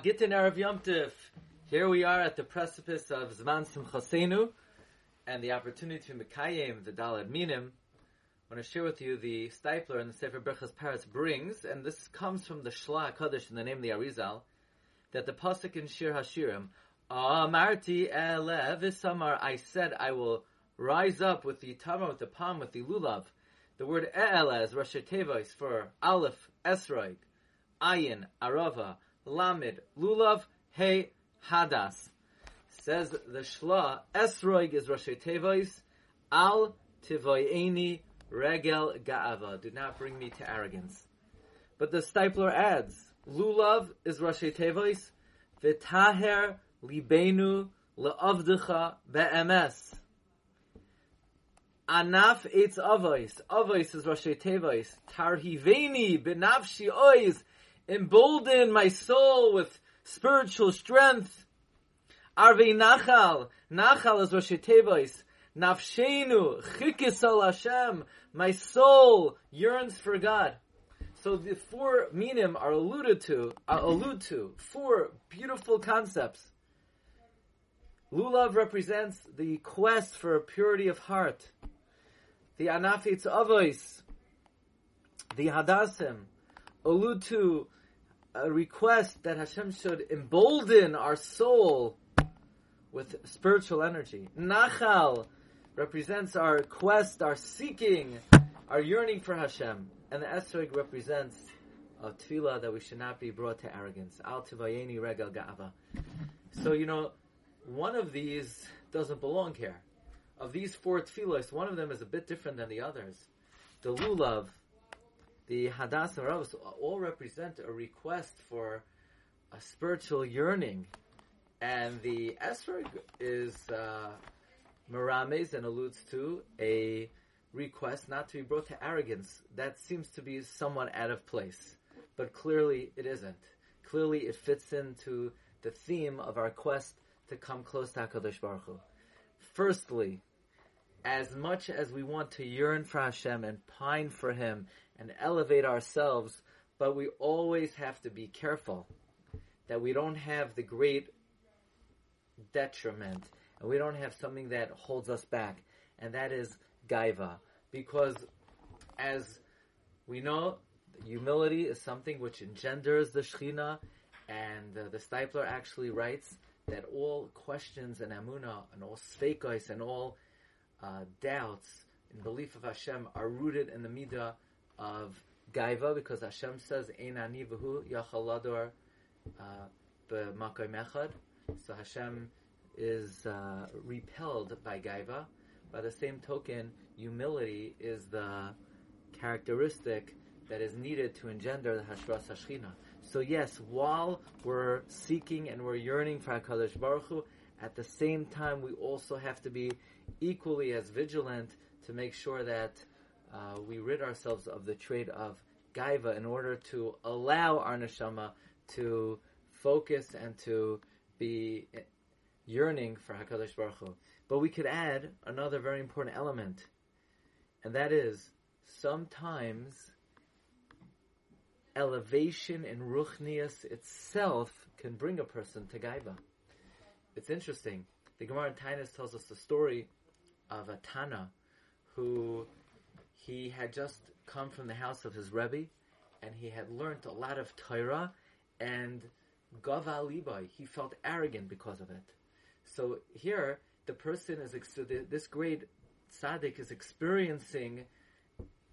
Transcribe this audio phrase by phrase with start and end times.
[0.00, 1.10] Gittin Erev Yom Tif.
[1.66, 4.48] Here we are at the precipice of Zman Simchasenu
[5.26, 7.72] and the opportunity to Mekayim, the Dalad Minim.
[8.50, 11.84] I want to share with you the Steipler and the Sefer Birchas Peretz brings, and
[11.84, 14.40] this comes from the Shla Kodesh in the name of the Arizal,
[15.12, 16.68] that the Pasuk in Shir Hashirim,
[17.10, 20.44] Amarti Elev I said I will
[20.78, 23.26] rise up with the Tamar, with the palm, with the Lulav.
[23.76, 27.16] The word E'ele is Tevois for Aleph, Esroig,
[27.82, 31.10] Ayin, Arava, Lamed, Lulav, Hey,
[31.48, 32.08] Hadas.
[32.82, 35.70] Says the Shla, Esroig is Rosh Tevois,
[36.30, 36.74] Al
[37.06, 38.00] Tivoyeni
[38.30, 39.60] Regel Ga'ava.
[39.60, 41.06] Do not bring me to arrogance.
[41.78, 45.10] But the Steipler adds, Lulav is Rosh Tevois,
[45.62, 49.94] Vitaher Libenu Le'avdecha Be'emes.
[51.88, 53.40] Anaf eitz avos.
[53.50, 54.88] Avos is Rashi Tevois.
[55.10, 57.42] Tarhiveni benavshi ois.
[57.92, 61.44] Embolden my soul with spiritual strength.
[62.38, 63.48] Arvei nachal.
[63.70, 65.22] Nachal is Rashi Tevois.
[65.56, 68.04] Nafshenu chikis al Hashem.
[68.32, 70.54] My soul yearns for God.
[71.22, 76.40] So the four minim are alluded to, are allude to four beautiful concepts.
[78.10, 81.50] Lulav represents the quest for purity of heart
[82.58, 84.02] the Anafitz Avos,
[85.36, 86.16] the Hadassim,
[86.84, 87.66] allude to
[88.34, 91.96] a request that Hashem should embolden our soul
[92.90, 94.28] with spiritual energy.
[94.38, 95.26] Nachal
[95.76, 98.18] represents our quest, our seeking,
[98.68, 99.90] our yearning for Hashem.
[100.10, 101.36] And the Esrog represents
[102.02, 104.20] a tefillah that we should not be brought to arrogance.
[104.24, 105.70] Al tivayeni regel ga'ava.
[106.62, 107.12] So, you know,
[107.66, 109.76] one of these doesn't belong here
[110.42, 113.14] of these four tefillos, one of them is a bit different than the others.
[113.82, 114.48] The lulav,
[115.52, 118.82] the hadas and ravos, all represent a request for
[119.52, 120.86] a spiritual yearning,
[121.60, 122.86] and the esrog
[123.20, 124.12] is uh,
[124.90, 127.06] merames and alludes to a
[127.52, 129.42] request not to be brought to arrogance.
[129.54, 131.76] That seems to be somewhat out of place,
[132.16, 133.36] but clearly it isn't.
[133.84, 136.94] Clearly, it fits into the theme of our quest
[137.28, 138.80] to come close to Hakadosh Baruch Hu.
[139.52, 140.22] Firstly,
[141.04, 144.66] as much as we want to yearn for Hashem and pine for Him
[145.02, 146.40] and elevate ourselves,
[146.78, 148.86] but we always have to be careful
[149.66, 151.08] that we don't have the great
[152.52, 153.24] detriment
[153.60, 155.62] and we don't have something that holds us back,
[155.98, 156.56] and that is
[156.88, 157.34] gaiva.
[157.72, 158.16] Because
[158.96, 159.40] as
[160.06, 160.56] we know,
[161.04, 163.78] humility is something which engenders the Shechina,
[164.28, 166.34] and uh, the Steipler actually writes
[166.68, 170.16] that all questions and amuna and all sveikos and all
[170.80, 171.68] uh, doubts
[172.14, 174.34] in belief of Hashem are rooted in the midah
[174.78, 175.20] of
[175.52, 178.70] gaiva, because Hashem says, "Ein ani v'hu yachalador
[179.38, 179.42] uh,
[180.10, 181.10] b'makom echad."
[181.66, 182.30] So Hashem
[182.76, 185.26] is uh, repelled by gaiva.
[185.72, 188.54] By the same token, humility is the
[189.18, 190.14] characteristic
[190.48, 192.72] that is needed to engender the Hashras Hashchina.
[193.00, 197.24] So yes, while we're seeking and we're yearning for HaKadosh Baruch Hu,
[197.62, 199.72] at the same time we also have to be
[200.20, 202.84] equally as vigilant to make sure that
[203.32, 205.36] uh, we rid ourselves of the trait of
[205.74, 208.30] gaiva in order to allow our neshama
[208.68, 209.18] to
[209.52, 210.80] focus and to
[211.18, 211.68] be
[212.46, 213.94] yearning for Hakadosh Baruch Hu.
[214.28, 216.66] But we could add another very important element,
[217.64, 218.30] and that is
[218.64, 219.90] sometimes
[221.76, 226.16] elevation in ruchnias itself can bring a person to gaiva.
[227.16, 227.84] It's interesting.
[228.18, 229.88] The Gemara in Taanis tells us the story
[230.50, 231.30] of a Tana
[231.94, 232.46] who
[233.24, 235.64] he had just come from the house of his Rebbe
[236.22, 238.12] and he had learned a lot of Torah
[238.60, 239.02] and
[239.60, 242.02] Gava Libai, he felt arrogant because of it.
[242.64, 244.54] So here, the person is,
[245.10, 245.64] this great
[246.12, 247.84] tzaddik is experiencing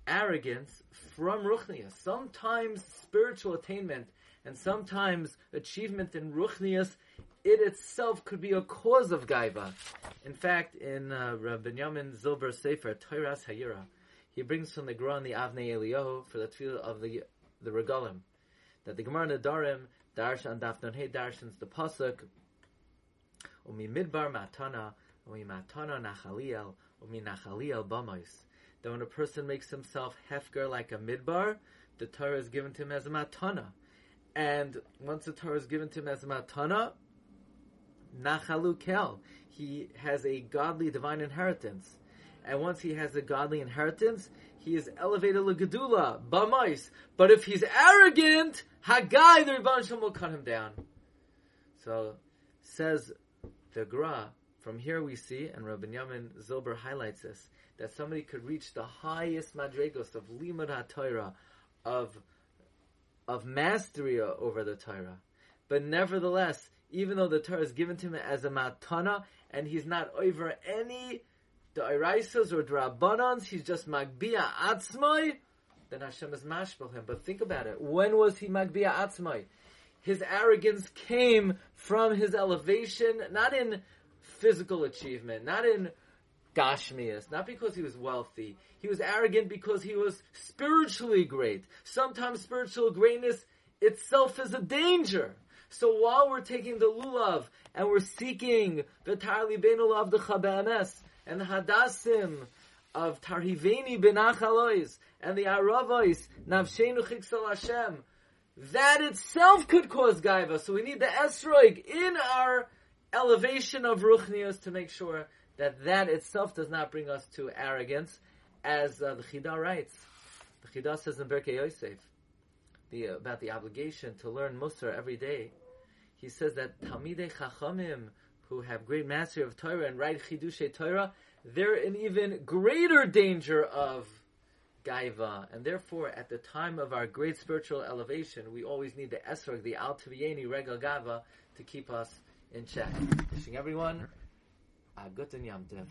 [0.08, 1.92] arrogance from Ruchnias.
[1.92, 4.08] Sometimes spiritual attainment
[4.46, 6.96] and sometimes achievement in Ruchnias
[7.44, 9.72] it itself could be a cause of gaiva.
[10.26, 13.86] In fact, in uh, Rabbi Yamin Zilber Sefer, Toiras Hayira,
[14.40, 17.24] he brings from the Gemara the Avnei Eliyahu for the tefillah of the
[17.62, 18.20] the regalim,
[18.86, 22.20] that the Gemara Nedarim darshan dafnon hey darshans the pasuk
[23.68, 24.94] umi midbar matana
[25.28, 28.46] umi matana nachaliel umi nachaliel bamos.
[28.82, 31.58] That when a person makes himself hefker like a midbar,
[31.98, 33.66] the Torah is given to him as a matana.
[34.38, 36.94] And once the Torah is given to him as a matana,
[38.18, 39.20] Nachalu Kel.
[39.50, 41.99] He has a godly divine inheritance.
[42.50, 46.90] And once he has the godly inheritance, he is elevated Gedula, Bamais.
[47.16, 50.72] But if he's arrogant, Hagai, the Rebbe will cut him down.
[51.84, 52.16] So
[52.64, 53.12] says
[53.74, 54.32] the Gra.
[54.62, 58.84] From here we see, and Rabbi Yamin Zilber highlights this, that somebody could reach the
[58.84, 61.34] highest madrigos of limud HaTorah,
[61.86, 62.20] of
[63.28, 65.20] of mastery over the Torah.
[65.68, 69.86] But nevertheless, even though the Torah is given to him as a matana, and he's
[69.86, 71.22] not over any
[71.76, 75.34] da'iraisas or drabanans, he's just magbia atzmai,
[75.90, 77.04] then Hashem is mashbel him.
[77.06, 77.82] But think about it.
[77.82, 79.46] When was he magbia atzmai?
[80.02, 83.82] His arrogance came from his elevation, not in
[84.22, 85.90] physical achievement, not in
[86.56, 88.56] Gashmias, not because he was wealthy.
[88.82, 91.66] He was arrogant because he was spiritually great.
[91.84, 93.44] Sometimes spiritual greatness
[93.82, 95.36] itself is a danger.
[95.70, 97.46] So while we're taking the lulav
[97.76, 100.96] and we're seeking the tarli of the chabames
[101.30, 102.48] and the hadassim
[102.96, 108.04] of tarhiveni benachalois and the aravois navshenu chiksal Hashem,
[108.72, 110.60] that itself could cause gaiva.
[110.60, 112.68] So we need the esroig in our
[113.14, 115.28] elevation of ruchnias to make sure
[115.58, 118.20] that that itself does not bring us to arrogance,
[118.64, 119.94] as uh, the Chida writes.
[120.62, 121.98] The Chida says in Birkei Yosef
[122.92, 125.52] the, about the obligation to learn Musar every day.
[126.16, 128.10] He says that Talmidei Chachamim,
[128.50, 131.14] who have great mastery of Torah and write Chidushay Torah,
[131.46, 134.08] they're in even greater danger of
[134.84, 139.22] gaiva, and therefore, at the time of our great spiritual elevation, we always need the
[139.30, 141.22] esrog, the al regal gava,
[141.56, 142.20] to keep us
[142.54, 142.92] in check.
[143.32, 144.08] Wishing everyone
[144.98, 145.86] a good Yom Tif.